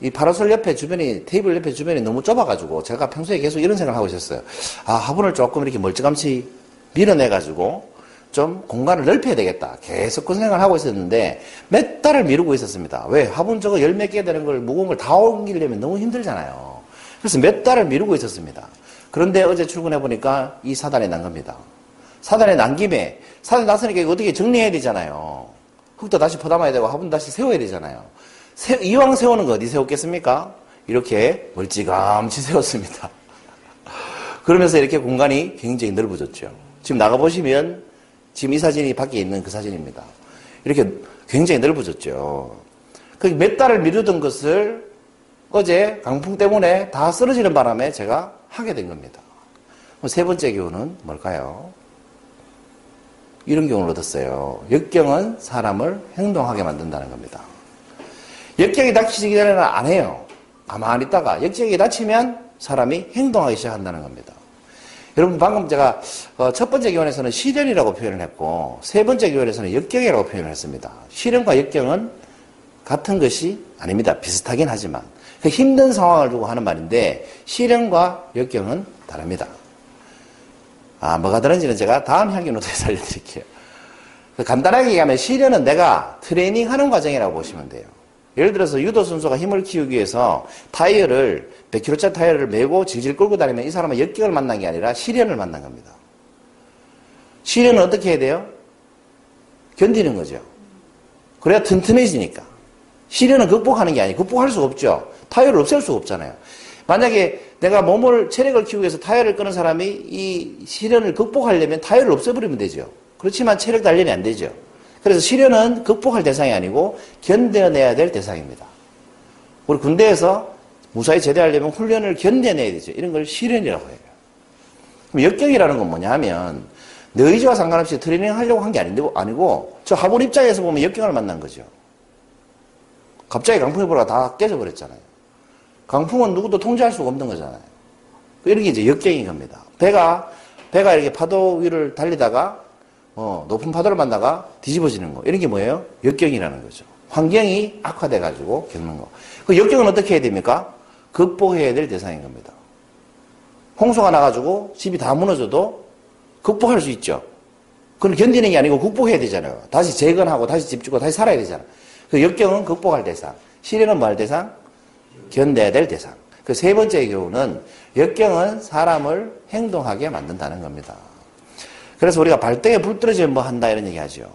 이 0.00 0.10
파라솔 0.10 0.50
옆에 0.50 0.74
주변이, 0.74 1.24
테이블 1.24 1.56
옆에 1.56 1.72
주변이 1.72 2.00
너무 2.02 2.22
좁아가지고 2.22 2.82
제가 2.82 3.08
평소에 3.08 3.38
계속 3.38 3.60
이런 3.60 3.76
생각을 3.76 3.96
하고 3.96 4.06
있었어요. 4.06 4.42
아, 4.84 4.94
화분을 4.94 5.32
조금 5.32 5.62
이렇게 5.62 5.78
멀찌감치 5.78 6.46
밀어내가지고 6.94 7.96
좀 8.30 8.62
공간을 8.68 9.06
넓혀야 9.06 9.34
되겠다. 9.34 9.78
계속 9.80 10.26
그 10.26 10.34
생각을 10.34 10.60
하고 10.60 10.76
있었는데 10.76 11.40
몇 11.68 12.02
달을 12.02 12.24
미루고 12.24 12.52
있었습니다. 12.54 13.06
왜? 13.08 13.24
화분 13.24 13.60
저거 13.60 13.80
열 13.80 13.92
몇 13.94 14.10
개 14.10 14.22
되는 14.22 14.44
걸 14.44 14.60
무거운 14.60 14.86
걸 14.88 14.96
다 14.98 15.14
옮기려면 15.14 15.80
너무 15.80 15.98
힘들잖아요. 15.98 16.76
그래서 17.20 17.38
몇 17.38 17.62
달을 17.62 17.86
미루고 17.86 18.14
있었습니다. 18.16 18.68
그런데 19.10 19.42
어제 19.44 19.66
출근해 19.66 19.98
보니까 19.98 20.58
이 20.62 20.74
사단이 20.74 21.08
난 21.08 21.22
겁니다. 21.22 21.56
사단이 22.20 22.56
난 22.56 22.76
김에 22.76 23.18
사단이 23.40 23.66
났으니까 23.66 24.10
어떻게 24.10 24.30
정리해야 24.34 24.70
되잖아요. 24.72 25.46
흙도 25.96 26.18
다시 26.18 26.36
퍼담아야 26.38 26.72
되고 26.72 26.86
화분 26.86 27.08
다시 27.08 27.30
세워야 27.30 27.58
되잖아요. 27.58 28.04
세, 28.56 28.74
이왕 28.82 29.14
세우는 29.14 29.44
거 29.44 29.52
어디 29.52 29.66
세웠겠습니까? 29.68 30.52
이렇게 30.88 31.52
멀찌감치 31.54 32.40
세웠습니다. 32.40 33.10
그러면서 34.44 34.78
이렇게 34.78 34.96
공간이 34.98 35.56
굉장히 35.56 35.92
넓어졌죠. 35.92 36.50
지금 36.82 36.98
나가보시면 36.98 37.84
지금 38.32 38.54
이 38.54 38.58
사진이 38.58 38.94
밖에 38.94 39.20
있는 39.20 39.42
그 39.42 39.50
사진입니다. 39.50 40.02
이렇게 40.64 40.90
굉장히 41.28 41.60
넓어졌죠. 41.60 42.56
그 43.18 43.28
몇 43.28 43.56
달을 43.58 43.80
미루던 43.80 44.20
것을 44.20 44.90
어제 45.50 46.00
강풍 46.02 46.36
때문에 46.38 46.90
다 46.90 47.12
쓰러지는 47.12 47.52
바람에 47.52 47.92
제가 47.92 48.32
하게 48.48 48.72
된 48.74 48.88
겁니다. 48.88 49.20
세 50.06 50.24
번째 50.24 50.52
교훈은 50.52 50.96
뭘까요? 51.02 51.70
이런 53.44 53.68
교훈을 53.68 53.90
얻었어요. 53.90 54.64
역경은 54.70 55.40
사람을 55.40 56.00
행동하게 56.16 56.62
만든다는 56.62 57.10
겁니다. 57.10 57.42
역경이 58.58 58.92
닥치기 58.94 59.34
전에는 59.34 59.62
안 59.62 59.86
해요. 59.86 60.24
가만히 60.66 61.04
있다가 61.06 61.42
역경이 61.42 61.76
닥치면 61.76 62.46
사람이 62.58 63.08
행동하기 63.14 63.56
시작한다는 63.56 64.02
겁니다. 64.02 64.32
여러분 65.16 65.38
방금 65.38 65.68
제가 65.68 66.00
어, 66.36 66.52
첫 66.52 66.70
번째 66.70 66.92
교훈에서는 66.92 67.30
시련이라고 67.30 67.94
표현을 67.94 68.20
했고 68.20 68.78
세 68.82 69.04
번째 69.04 69.32
교훈에서는 69.32 69.72
역경이라고 69.72 70.26
표현을 70.26 70.50
했습니다. 70.50 70.90
시련과 71.08 71.56
역경은 71.58 72.10
같은 72.84 73.18
것이 73.18 73.58
아닙니다. 73.78 74.18
비슷하긴 74.20 74.68
하지만 74.68 75.02
그 75.42 75.48
힘든 75.48 75.92
상황을 75.92 76.30
두고 76.30 76.46
하는 76.46 76.64
말인데 76.64 77.26
시련과 77.46 78.30
역경은 78.36 78.84
다릅니다. 79.06 79.46
아 81.00 81.18
뭐가 81.18 81.40
다른지는 81.40 81.76
제가 81.76 82.04
다음 82.04 82.30
향기 82.32 82.50
노트에서 82.50 82.86
알려드릴게요. 82.88 83.44
그 84.36 84.44
간단하게 84.44 84.88
얘기하면 84.88 85.16
시련은 85.16 85.64
내가 85.64 86.18
트레이닝하는 86.20 86.90
과정이라고 86.90 87.34
보시면 87.34 87.68
돼요. 87.70 87.95
예를 88.36 88.52
들어서 88.52 88.80
유도 88.80 89.02
선수가 89.02 89.38
힘을 89.38 89.62
키우기 89.62 89.94
위해서 89.94 90.46
타이어를 90.70 91.50
100kg짜리 91.70 92.12
타이어를 92.12 92.48
메고 92.48 92.84
질질 92.84 93.16
끌고 93.16 93.36
다니면 93.36 93.64
이 93.64 93.70
사람은 93.70 93.98
역경을 93.98 94.32
만난 94.32 94.58
게 94.58 94.66
아니라 94.66 94.92
시련을 94.92 95.36
만난 95.36 95.62
겁니다. 95.62 95.92
시련은 97.44 97.82
어떻게 97.82 98.10
해야 98.10 98.18
돼요? 98.18 98.46
견디는 99.76 100.14
거죠. 100.16 100.40
그래야 101.40 101.62
튼튼해지니까. 101.62 102.42
시련은 103.08 103.48
극복하는 103.48 103.94
게 103.94 104.00
아니고 104.00 104.24
극복할 104.24 104.50
수가 104.50 104.66
없죠. 104.66 105.10
타이어를 105.28 105.60
없앨 105.60 105.80
수가 105.80 105.98
없잖아요. 105.98 106.34
만약에 106.86 107.40
내가 107.60 107.82
몸을 107.82 108.30
체력을 108.30 108.64
키우기 108.64 108.82
위해서 108.82 108.98
타이어를 108.98 109.36
끄는 109.36 109.52
사람이 109.52 109.84
이 110.06 110.64
시련을 110.66 111.14
극복하려면 111.14 111.80
타이어를 111.80 112.12
없애버리면 112.12 112.58
되죠. 112.58 112.90
그렇지만 113.16 113.56
체력 113.58 113.82
단련이 113.82 114.10
안 114.10 114.22
되죠. 114.22 114.52
그래서 115.06 115.20
시련은 115.20 115.84
극복할 115.84 116.24
대상이 116.24 116.52
아니고 116.52 116.98
견뎌내야 117.20 117.94
될 117.94 118.10
대상입니다. 118.10 118.66
우리 119.68 119.78
군대에서 119.78 120.52
무사히 120.90 121.20
제대하려면 121.20 121.70
훈련을 121.70 122.16
견뎌내야 122.16 122.72
되죠. 122.72 122.90
이런 122.90 123.12
걸 123.12 123.24
시련이라고 123.24 123.88
해요. 123.88 123.98
그럼 125.12 125.22
역경이라는 125.30 125.78
건 125.78 125.90
뭐냐 125.90 126.10
하면 126.10 126.64
내 127.12 127.22
의지와 127.22 127.54
상관없이 127.54 128.00
트레이닝 128.00 128.36
하려고 128.36 128.60
한 128.62 128.72
게 128.72 128.80
아니고 128.80 129.78
저 129.84 129.94
하본 129.94 130.22
입장에서 130.22 130.60
보면 130.62 130.82
역경을 130.82 131.12
만난 131.12 131.38
거죠. 131.38 131.62
갑자기 133.28 133.60
강풍이 133.60 133.86
불어가 133.86 134.06
다 134.06 134.36
깨져버렸잖아요. 134.36 134.98
강풍은 135.86 136.34
누구도 136.34 136.58
통제할 136.58 136.90
수가 136.90 137.10
없는 137.10 137.28
거잖아요. 137.28 137.60
이런 138.44 138.64
게 138.64 138.70
이제 138.70 138.84
역경인 138.84 139.24
겁니다. 139.24 139.60
배가, 139.78 140.28
배가 140.72 140.94
이렇게 140.94 141.12
파도 141.12 141.58
위를 141.58 141.94
달리다가 141.94 142.65
어, 143.16 143.46
높은 143.48 143.72
파도를 143.72 143.96
만나가 143.96 144.46
뒤집어지는 144.60 145.14
거. 145.14 145.22
이런 145.24 145.40
게 145.40 145.46
뭐예요? 145.46 145.84
역경이라는 146.04 146.62
거죠. 146.62 146.84
환경이 147.08 147.80
악화돼가지고 147.82 148.68
겪는 148.72 148.98
거. 148.98 149.08
그 149.46 149.56
역경은 149.56 149.88
어떻게 149.88 150.14
해야 150.14 150.20
됩니까? 150.22 150.74
극복해야 151.12 151.72
될 151.72 151.88
대상인 151.88 152.22
겁니다. 152.22 152.52
홍수가 153.80 154.10
나가지고 154.10 154.74
집이 154.76 154.98
다 154.98 155.14
무너져도 155.14 155.84
극복할 156.42 156.80
수 156.80 156.90
있죠. 156.90 157.22
그걸 157.98 158.14
견디는 158.16 158.50
게 158.50 158.58
아니고 158.58 158.78
극복해야 158.78 159.18
되잖아요. 159.18 159.62
다시 159.70 159.96
재건하고 159.96 160.46
다시 160.46 160.68
집 160.68 160.84
짓고 160.84 160.98
다시 160.98 161.12
살아야 161.16 161.36
되잖아요. 161.38 161.66
그 162.10 162.22
역경은 162.22 162.64
극복할 162.66 163.02
대상. 163.02 163.34
시련은 163.62 163.98
뭐 163.98 164.08
할 164.08 164.16
대상? 164.16 164.52
견뎌야 165.30 165.72
될 165.72 165.88
대상. 165.88 166.14
그 166.44 166.52
세 166.54 166.74
번째 166.74 167.08
경우는 167.08 167.60
역경은 167.96 168.60
사람을 168.60 169.40
행동하게 169.50 170.10
만든다는 170.10 170.60
겁니다. 170.60 170.94
그래서 171.98 172.20
우리가 172.20 172.38
발등에 172.38 172.78
불 172.78 173.00
떨어지면 173.00 173.32
뭐 173.32 173.42
한다 173.42 173.68
이런 173.68 173.86
얘기 173.86 173.96
하죠. 173.98 174.30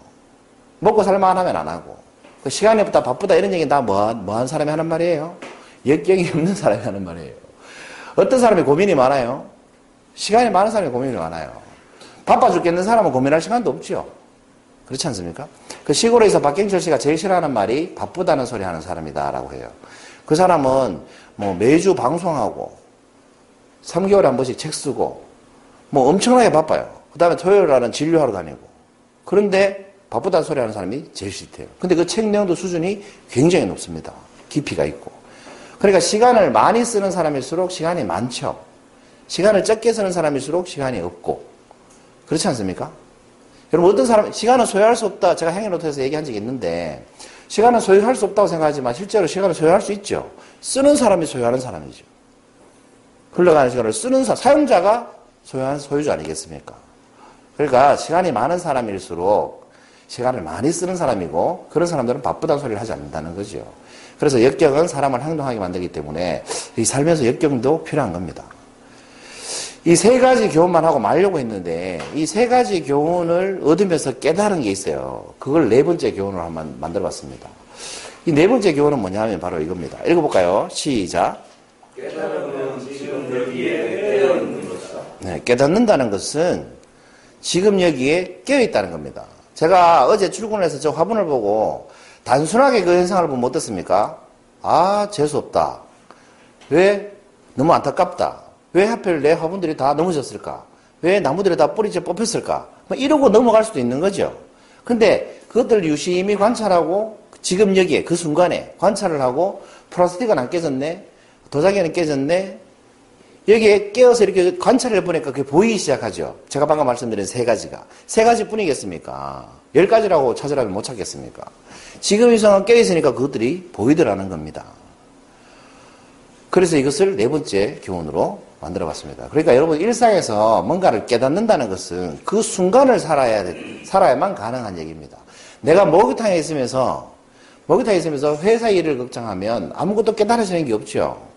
먹고 0.79 1.03
살만 1.03 1.37
하면 1.37 1.55
안 1.55 1.67
하고. 1.67 1.97
그 2.43 2.49
시간이 2.49 2.81
없다 2.81 3.03
바쁘다 3.03 3.35
이런 3.35 3.53
얘기 3.53 3.67
다 3.67 3.81
뭐, 3.81 4.13
뭐한 4.13 4.47
사람이 4.47 4.69
하는 4.69 4.87
말이에요? 4.87 5.35
역경이 5.85 6.29
없는 6.29 6.53
사람이 6.55 6.83
하는 6.83 7.03
말이에요. 7.03 7.33
어떤 8.15 8.39
사람이 8.39 8.63
고민이 8.63 8.95
많아요? 8.95 9.45
시간이 10.15 10.49
많은 10.49 10.71
사람이 10.71 10.91
고민이 10.91 11.15
많아요. 11.15 11.51
바빠 12.25 12.49
죽겠는 12.51 12.83
사람은 12.83 13.11
고민할 13.11 13.41
시간도 13.41 13.69
없죠. 13.69 14.07
그렇지 14.85 15.07
않습니까? 15.07 15.47
그 15.85 15.93
시골에서 15.93 16.41
박경철 16.41 16.81
씨가 16.81 16.97
제일 16.97 17.17
싫어하는 17.17 17.53
말이 17.53 17.95
바쁘다는 17.95 18.45
소리 18.45 18.63
하는 18.63 18.81
사람이다라고 18.81 19.53
해요. 19.53 19.69
그 20.25 20.35
사람은 20.35 21.01
뭐 21.35 21.53
매주 21.55 21.95
방송하고 21.95 22.77
3개월에 23.83 24.23
한 24.23 24.35
번씩 24.35 24.57
책 24.57 24.73
쓰고 24.73 25.23
뭐 25.89 26.09
엄청나게 26.09 26.51
바빠요. 26.51 27.00
그 27.11 27.19
다음에 27.19 27.35
토요일 27.35 27.67
날은 27.67 27.91
진료하러 27.91 28.31
다니고. 28.31 28.59
그런데 29.25 29.93
바쁘다는 30.09 30.43
소리 30.43 30.59
하는 30.59 30.73
사람이 30.73 31.11
제일 31.13 31.31
싫대요. 31.31 31.67
근데 31.79 31.95
그 31.95 32.05
책 32.05 32.25
내용도 32.27 32.55
수준이 32.55 33.03
굉장히 33.29 33.65
높습니다. 33.65 34.13
깊이가 34.49 34.85
있고. 34.85 35.11
그러니까 35.79 35.99
시간을 35.99 36.51
많이 36.51 36.83
쓰는 36.85 37.11
사람일수록 37.11 37.71
시간이 37.71 38.03
많죠. 38.03 38.59
시간을 39.27 39.63
적게 39.63 39.93
쓰는 39.93 40.11
사람일수록 40.11 40.67
시간이 40.67 40.99
없고. 40.99 41.43
그렇지 42.25 42.47
않습니까? 42.49 42.91
여러분, 43.73 43.91
어떤 43.93 44.05
사람, 44.05 44.31
시간은 44.31 44.65
소유할 44.65 44.95
수 44.95 45.05
없다. 45.05 45.35
제가 45.35 45.51
행위노트에서 45.51 46.01
얘기한 46.01 46.25
적이 46.25 46.37
있는데, 46.39 47.05
시간은 47.47 47.79
소유할 47.79 48.15
수 48.15 48.25
없다고 48.25 48.47
생각하지만, 48.49 48.93
실제로 48.93 49.25
시간을 49.27 49.55
소유할 49.55 49.81
수 49.81 49.93
있죠. 49.93 50.29
쓰는 50.59 50.95
사람이 50.97 51.25
소유하는 51.25 51.59
사람이죠. 51.59 52.03
흘러가는 53.31 53.69
시간을 53.69 53.93
쓰는 53.93 54.25
사, 54.25 54.35
사용자가 54.35 55.09
소유한 55.43 55.79
소유주 55.79 56.11
아니겠습니까? 56.11 56.75
그러니까 57.61 57.95
시간이 57.95 58.31
많은 58.31 58.57
사람일수록 58.57 59.69
시간을 60.07 60.41
많이 60.41 60.71
쓰는 60.71 60.95
사람이고 60.95 61.67
그런 61.69 61.87
사람들은 61.87 62.21
바쁘다는 62.23 62.59
소리를 62.59 62.81
하지 62.81 62.91
않는다는 62.93 63.35
거죠. 63.35 63.63
그래서 64.19 64.43
역경은 64.43 64.87
사람을 64.87 65.21
행동하게 65.21 65.59
만들기 65.59 65.89
때문에 65.89 66.43
이 66.75 66.83
살면서 66.85 67.25
역경도 67.27 67.83
필요한 67.83 68.11
겁니다. 68.13 68.43
이 69.83 69.95
세 69.95 70.19
가지 70.19 70.47
교훈만 70.49 70.85
하고 70.85 70.99
말려고 70.99 71.39
했는데 71.39 71.99
이 72.15 72.25
세 72.25 72.47
가지 72.47 72.83
교훈을 72.83 73.61
얻으면서 73.63 74.13
깨달은 74.19 74.61
게 74.61 74.71
있어요. 74.71 75.33
그걸 75.39 75.69
네 75.69 75.81
번째 75.83 76.11
교훈으로 76.13 76.41
한번 76.43 76.75
만들어 76.79 77.03
봤습니다. 77.03 77.47
이 78.25 78.31
네 78.31 78.47
번째 78.47 78.73
교훈은 78.73 78.99
뭐냐면 78.99 79.39
바로 79.39 79.59
이겁니다. 79.59 79.97
읽어볼까요? 80.05 80.67
시작. 80.71 81.43
깨달음은 81.95 82.79
지금 82.97 83.41
여기에 83.41 84.17
깨어 84.19 84.35
있는 84.37 84.69
것이다. 84.69 84.99
네, 85.19 85.41
깨닫는다는 85.45 86.11
것은 86.11 86.80
지금 87.41 87.81
여기에 87.81 88.43
깨어 88.45 88.61
있다는 88.61 88.91
겁니다. 88.91 89.25
제가 89.55 90.05
어제 90.07 90.29
출근해서 90.29 90.79
저 90.79 90.91
화분을 90.91 91.25
보고 91.25 91.89
단순하게 92.23 92.83
그 92.83 92.93
현상을 92.93 93.27
보면 93.27 93.43
어떻습니까? 93.45 94.17
아, 94.61 95.07
재수없다. 95.11 95.81
왜? 96.69 97.11
너무 97.55 97.73
안타깝다. 97.73 98.41
왜 98.73 98.85
하필 98.85 99.21
내 99.21 99.33
화분들이 99.33 99.75
다 99.75 99.93
넘어졌을까? 99.93 100.63
왜 101.01 101.19
나무들이 101.19 101.57
다 101.57 101.73
뿌리째 101.73 101.99
뽑혔을까? 101.99 102.67
뭐 102.87 102.97
이러고 102.97 103.29
넘어갈 103.29 103.63
수도 103.63 103.79
있는 103.79 103.99
거죠. 103.99 104.37
근데 104.83 105.41
그것들 105.49 105.83
유심히 105.83 106.35
관찰하고 106.35 107.19
지금 107.41 107.75
여기에 107.75 108.03
그 108.03 108.15
순간에 108.15 108.73
관찰을 108.77 109.19
하고 109.19 109.63
플라스틱은 109.89 110.37
안 110.37 110.49
깨졌네. 110.49 111.07
도자기는 111.49 111.91
깨졌네. 111.91 112.59
여기에 113.47 113.91
깨어서 113.91 114.23
이렇게 114.23 114.57
관찰을 114.57 114.97
해보니까 114.97 115.31
그게 115.31 115.43
보이기 115.43 115.77
시작하죠. 115.77 116.35
제가 116.47 116.65
방금 116.65 116.85
말씀드린 116.85 117.25
세 117.25 117.43
가지가. 117.43 117.83
세 118.05 118.23
가지 118.23 118.47
뿐이겠습니까? 118.47 119.49
열 119.73 119.87
가지라고 119.87 120.35
찾으라면 120.35 120.71
못 120.71 120.83
찾겠습니까? 120.83 121.43
지금 121.99 122.33
이 122.33 122.37
상황 122.37 122.65
깨어있으니까 122.65 123.13
그것들이 123.13 123.69
보이더라는 123.73 124.29
겁니다. 124.29 124.65
그래서 126.49 126.77
이것을 126.77 127.15
네 127.15 127.27
번째 127.27 127.79
교훈으로 127.83 128.41
만들어 128.59 128.85
봤습니다. 128.85 129.27
그러니까 129.29 129.55
여러분 129.55 129.79
일상에서 129.79 130.61
뭔가를 130.61 131.05
깨닫는다는 131.07 131.69
것은 131.69 132.19
그 132.23 132.41
순간을 132.41 132.99
살아야, 132.99 133.43
돼- 133.43 133.81
살아야만 133.85 134.35
가능한 134.35 134.77
얘기입니다. 134.77 135.17
내가 135.61 135.85
목욕탕에 135.85 136.37
있으면서, 136.37 137.11
목욕탕에 137.65 137.97
있으면서 137.97 138.35
회사 138.37 138.69
일을 138.69 138.97
걱정하면 138.97 139.71
아무것도 139.75 140.13
깨달아지는 140.15 140.65
게 140.65 140.73
없죠. 140.73 141.30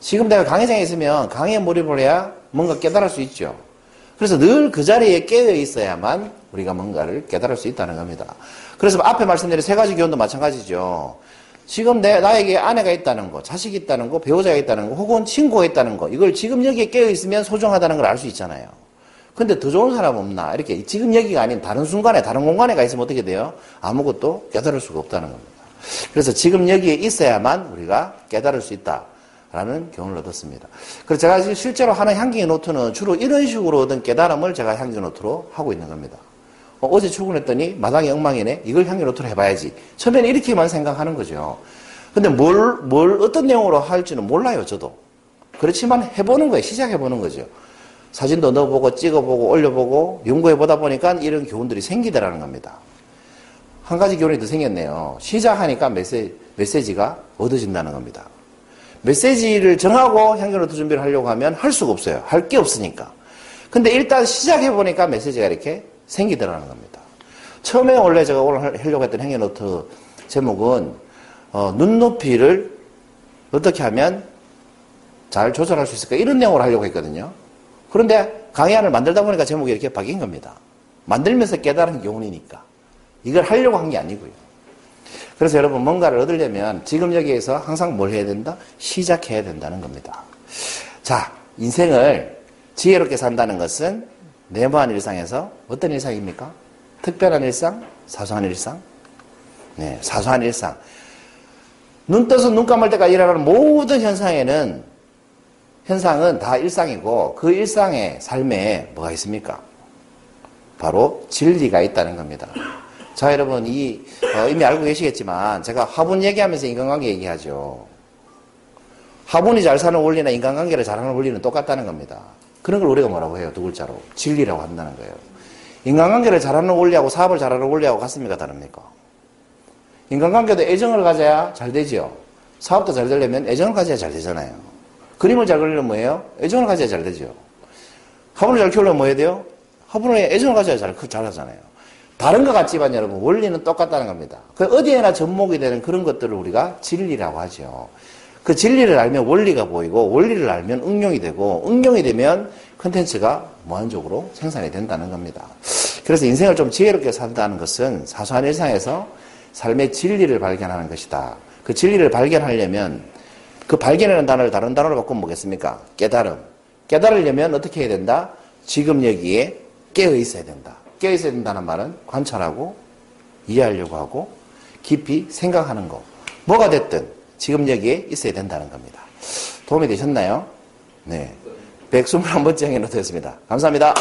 지금 0.00 0.28
내가 0.28 0.44
강의장에 0.44 0.80
있으면 0.82 1.28
강의에 1.28 1.58
몰입을 1.58 1.98
해야 1.98 2.32
뭔가 2.50 2.78
깨달을 2.78 3.08
수 3.08 3.20
있죠. 3.22 3.54
그래서 4.16 4.38
늘 4.38 4.70
그 4.70 4.82
자리에 4.84 5.26
깨어 5.26 5.52
있어야만 5.52 6.32
우리가 6.52 6.74
뭔가를 6.74 7.26
깨달을 7.26 7.56
수 7.56 7.68
있다는 7.68 7.96
겁니다. 7.96 8.24
그래서 8.78 8.98
앞에 9.00 9.24
말씀드린 9.24 9.60
세 9.62 9.74
가지 9.74 9.94
교훈도 9.94 10.16
마찬가지죠. 10.16 11.16
지금 11.66 12.00
내, 12.00 12.18
나에게 12.20 12.56
아내가 12.56 12.90
있다는 12.90 13.30
거, 13.30 13.42
자식이 13.42 13.76
있다는 13.76 14.08
거, 14.08 14.18
배우자가 14.18 14.56
있다는 14.56 14.88
거, 14.88 14.96
혹은 14.96 15.24
친구가 15.26 15.66
있다는 15.66 15.98
거, 15.98 16.08
이걸 16.08 16.32
지금 16.32 16.64
여기에 16.64 16.86
깨어 16.86 17.10
있으면 17.10 17.44
소중하다는 17.44 17.96
걸 17.98 18.06
알 18.06 18.16
수 18.16 18.26
있잖아요. 18.28 18.66
근데 19.34 19.58
더 19.60 19.70
좋은 19.70 19.94
사람 19.94 20.16
없나? 20.16 20.54
이렇게 20.54 20.82
지금 20.84 21.14
여기가 21.14 21.42
아닌 21.42 21.60
다른 21.60 21.84
순간에, 21.84 22.22
다른 22.22 22.44
공간에 22.46 22.74
가 22.74 22.82
있으면 22.82 23.04
어떻게 23.04 23.22
돼요? 23.22 23.52
아무것도 23.82 24.48
깨달을 24.52 24.80
수가 24.80 25.00
없다는 25.00 25.28
겁니다. 25.28 25.50
그래서 26.12 26.32
지금 26.32 26.66
여기에 26.68 26.94
있어야만 26.94 27.66
우리가 27.74 28.14
깨달을 28.30 28.62
수 28.62 28.72
있다. 28.72 29.04
라는 29.50 29.90
교훈을 29.92 30.18
얻었습니다. 30.18 30.68
그래서 31.06 31.20
제가 31.20 31.54
실제로 31.54 31.92
하는 31.92 32.14
향기 32.14 32.44
노트는 32.44 32.92
주로 32.92 33.14
이런 33.14 33.46
식으로 33.46 33.80
얻은 33.80 34.02
깨달음을 34.02 34.52
제가 34.52 34.76
향기 34.76 35.00
노트로 35.00 35.50
하고 35.52 35.72
있는 35.72 35.88
겁니다. 35.88 36.18
어, 36.80 37.00
제 37.00 37.08
출근했더니 37.08 37.74
마당이 37.78 38.10
엉망이네? 38.10 38.62
이걸 38.64 38.86
향기 38.86 39.04
노트로 39.04 39.28
해봐야지. 39.30 39.72
처음에는 39.96 40.28
이렇게만 40.28 40.68
생각하는 40.68 41.14
거죠. 41.14 41.58
근데 42.12 42.28
뭘, 42.28 42.76
뭘 42.82 43.20
어떤 43.22 43.46
내용으로 43.46 43.80
할지는 43.80 44.26
몰라요, 44.26 44.64
저도. 44.64 44.96
그렇지만 45.58 46.02
해보는 46.02 46.50
거예요. 46.50 46.62
시작해보는 46.62 47.20
거죠. 47.20 47.46
사진도 48.12 48.50
넣어보고 48.50 48.94
찍어보고 48.94 49.48
올려보고 49.48 50.22
연구해보다 50.26 50.78
보니까 50.78 51.12
이런 51.14 51.46
교훈들이 51.46 51.80
생기더라는 51.80 52.38
겁니다. 52.38 52.78
한 53.82 53.98
가지 53.98 54.16
교훈이 54.16 54.38
더 54.38 54.46
생겼네요. 54.46 55.16
시작하니까 55.20 55.88
메시지, 55.88 56.34
메시지가 56.56 57.18
얻어진다는 57.38 57.92
겁니다. 57.92 58.26
메시지를 59.02 59.78
정하고 59.78 60.36
향기노트 60.38 60.74
준비를 60.74 61.02
하려고 61.02 61.28
하면 61.30 61.54
할 61.54 61.72
수가 61.72 61.92
없어요. 61.92 62.22
할 62.26 62.48
게 62.48 62.56
없으니까. 62.56 63.12
근데 63.70 63.90
일단 63.90 64.24
시작해보니까 64.24 65.06
메시지가 65.06 65.46
이렇게 65.46 65.84
생기더라는 66.06 66.66
겁니다. 66.68 67.00
처음에 67.62 67.96
원래 67.96 68.24
제가 68.24 68.40
오늘 68.40 68.78
하려고 68.78 69.04
했던 69.04 69.20
향기노트 69.20 69.84
제목은 70.28 70.92
어, 71.52 71.72
눈높이를 71.76 72.70
어떻게 73.52 73.82
하면 73.84 74.24
잘 75.30 75.52
조절할 75.52 75.86
수 75.86 75.94
있을까 75.94 76.16
이런 76.16 76.38
내용으로 76.38 76.62
하려고 76.62 76.84
했거든요. 76.86 77.30
그런데 77.90 78.48
강의안을 78.52 78.90
만들다 78.90 79.22
보니까 79.22 79.44
제목이 79.44 79.70
이렇게 79.70 79.88
바뀐 79.88 80.18
겁니다. 80.18 80.54
만들면서 81.04 81.56
깨달은 81.58 82.02
교훈이니까. 82.02 82.62
이걸 83.24 83.42
하려고 83.44 83.76
한 83.78 83.90
게 83.90 83.98
아니고요. 83.98 84.30
그래서 85.38 85.56
여러분 85.58 85.82
뭔가를 85.84 86.18
얻으려면 86.18 86.84
지금 86.84 87.14
여기에서 87.14 87.58
항상 87.58 87.96
뭘 87.96 88.10
해야 88.10 88.26
된다? 88.26 88.56
시작해야 88.78 89.42
된다는 89.44 89.80
겁니다. 89.80 90.22
자, 91.02 91.32
인생을 91.56 92.36
지혜롭게 92.74 93.16
산다는 93.16 93.56
것은 93.56 94.06
네모한 94.48 94.90
일상에서 94.90 95.50
어떤 95.68 95.92
일상입니까? 95.92 96.50
특별한 97.02 97.42
일상? 97.44 97.84
사소한 98.06 98.44
일상? 98.44 98.80
네, 99.76 99.98
사소한 100.00 100.42
일상. 100.42 100.76
눈 102.08 102.26
떠서 102.26 102.50
눈 102.50 102.66
감을 102.66 102.90
때까지 102.90 103.14
일어나는 103.14 103.44
모든 103.44 104.00
현상에는 104.00 104.82
현상은 105.84 106.38
다 106.38 106.56
일상이고 106.56 107.34
그 107.36 107.52
일상의 107.52 108.18
삶에 108.20 108.90
뭐가 108.94 109.12
있습니까? 109.12 109.60
바로 110.78 111.26
진리가 111.28 111.80
있다는 111.82 112.16
겁니다. 112.16 112.48
자, 113.18 113.32
여러분, 113.32 113.66
이, 113.66 114.00
어, 114.22 114.48
이미 114.48 114.64
알고 114.64 114.84
계시겠지만, 114.84 115.60
제가 115.64 115.84
화분 115.86 116.22
얘기하면서 116.22 116.66
인간관계 116.68 117.08
얘기하죠. 117.08 117.84
화분이 119.26 119.60
잘 119.60 119.76
사는 119.76 119.98
원리나 119.98 120.30
인간관계를 120.30 120.84
잘하는 120.84 121.14
원리는 121.14 121.42
똑같다는 121.42 121.84
겁니다. 121.84 122.20
그런 122.62 122.78
걸 122.78 122.88
우리가 122.90 123.08
뭐라고 123.08 123.36
해요? 123.36 123.50
두 123.52 123.62
글자로. 123.62 124.00
진리라고 124.14 124.62
한다는 124.62 124.96
거예요. 124.98 125.12
인간관계를 125.84 126.38
잘하는 126.38 126.70
원리하고 126.70 127.08
사업을 127.08 127.40
잘하는 127.40 127.66
원리하고 127.66 127.98
같습니까? 127.98 128.36
다릅니까? 128.36 128.82
인간관계도 130.10 130.62
애정을 130.62 131.02
가져야 131.02 131.52
잘 131.54 131.72
되죠. 131.72 132.16
사업도 132.60 132.92
잘 132.92 133.08
되려면 133.08 133.48
애정을 133.48 133.74
가져야 133.74 133.96
잘 133.96 134.12
되잖아요. 134.12 134.54
그림을 135.18 135.44
잘 135.44 135.58
그리려면 135.58 135.88
뭐예요? 135.88 136.24
애정을 136.40 136.68
가져야 136.68 136.86
잘 136.86 137.02
되죠. 137.02 137.34
화분을 138.34 138.60
잘 138.60 138.70
키우려면 138.70 138.96
뭐 138.96 139.06
해야 139.06 139.16
돼요? 139.16 139.44
화분에 139.88 140.32
애정을 140.34 140.54
가져야 140.54 140.76
잘, 140.76 140.94
잘 141.08 141.24
하잖아요. 141.24 141.68
다른 142.18 142.44
것 142.44 142.52
같지만 142.52 142.94
여러분, 142.94 143.20
원리는 143.20 143.62
똑같다는 143.62 144.08
겁니다. 144.08 144.38
그 144.56 144.64
어디에나 144.64 145.12
접목이 145.12 145.58
되는 145.60 145.80
그런 145.80 146.02
것들을 146.02 146.34
우리가 146.34 146.76
진리라고 146.80 147.38
하죠. 147.40 147.88
그 148.42 148.56
진리를 148.56 148.98
알면 148.98 149.24
원리가 149.24 149.66
보이고, 149.66 150.10
원리를 150.10 150.50
알면 150.50 150.82
응용이 150.82 151.20
되고, 151.20 151.64
응용이 151.68 152.02
되면 152.02 152.50
컨텐츠가 152.76 153.48
무한적으로 153.64 154.28
생산이 154.34 154.70
된다는 154.70 155.10
겁니다. 155.10 155.44
그래서 156.04 156.26
인생을 156.26 156.56
좀 156.56 156.70
지혜롭게 156.70 157.12
산다는 157.12 157.56
것은 157.56 158.04
사소한 158.04 158.44
일상에서 158.44 159.06
삶의 159.52 159.92
진리를 159.92 160.38
발견하는 160.40 160.88
것이다. 160.88 161.36
그 161.62 161.72
진리를 161.72 162.10
발견하려면 162.10 163.02
그 163.68 163.76
발견하는 163.76 164.26
단어를 164.26 164.50
다른 164.50 164.74
단어로 164.74 164.96
바꾸면 164.96 165.20
뭐겠습니까? 165.20 165.80
깨달음. 165.96 166.36
깨달으려면 166.88 167.54
어떻게 167.54 167.82
해야 167.82 167.88
된다? 167.90 168.30
지금 168.66 169.04
여기에 169.04 169.56
깨어 169.94 170.14
있어야 170.16 170.42
된다. 170.42 170.76
깨어 170.98 171.12
있어야 171.12 171.32
된다는 171.32 171.64
말은 171.64 171.94
관찰하고 172.06 172.76
이해하려고 173.46 173.96
하고 173.96 174.30
깊이 174.82 175.26
생각하는 175.30 175.88
거. 175.88 176.02
뭐가 176.44 176.70
됐든 176.70 177.06
지금 177.36 177.68
여기에 177.68 178.06
있어야 178.10 178.32
된다는 178.32 178.70
겁니다. 178.70 179.02
도움이 179.66 179.86
되셨나요? 179.88 180.46
네. 181.04 181.34
121번째 181.90 182.64
행위 182.66 182.78
노트였습니다. 182.78 183.36
감사합니다. 183.48 183.94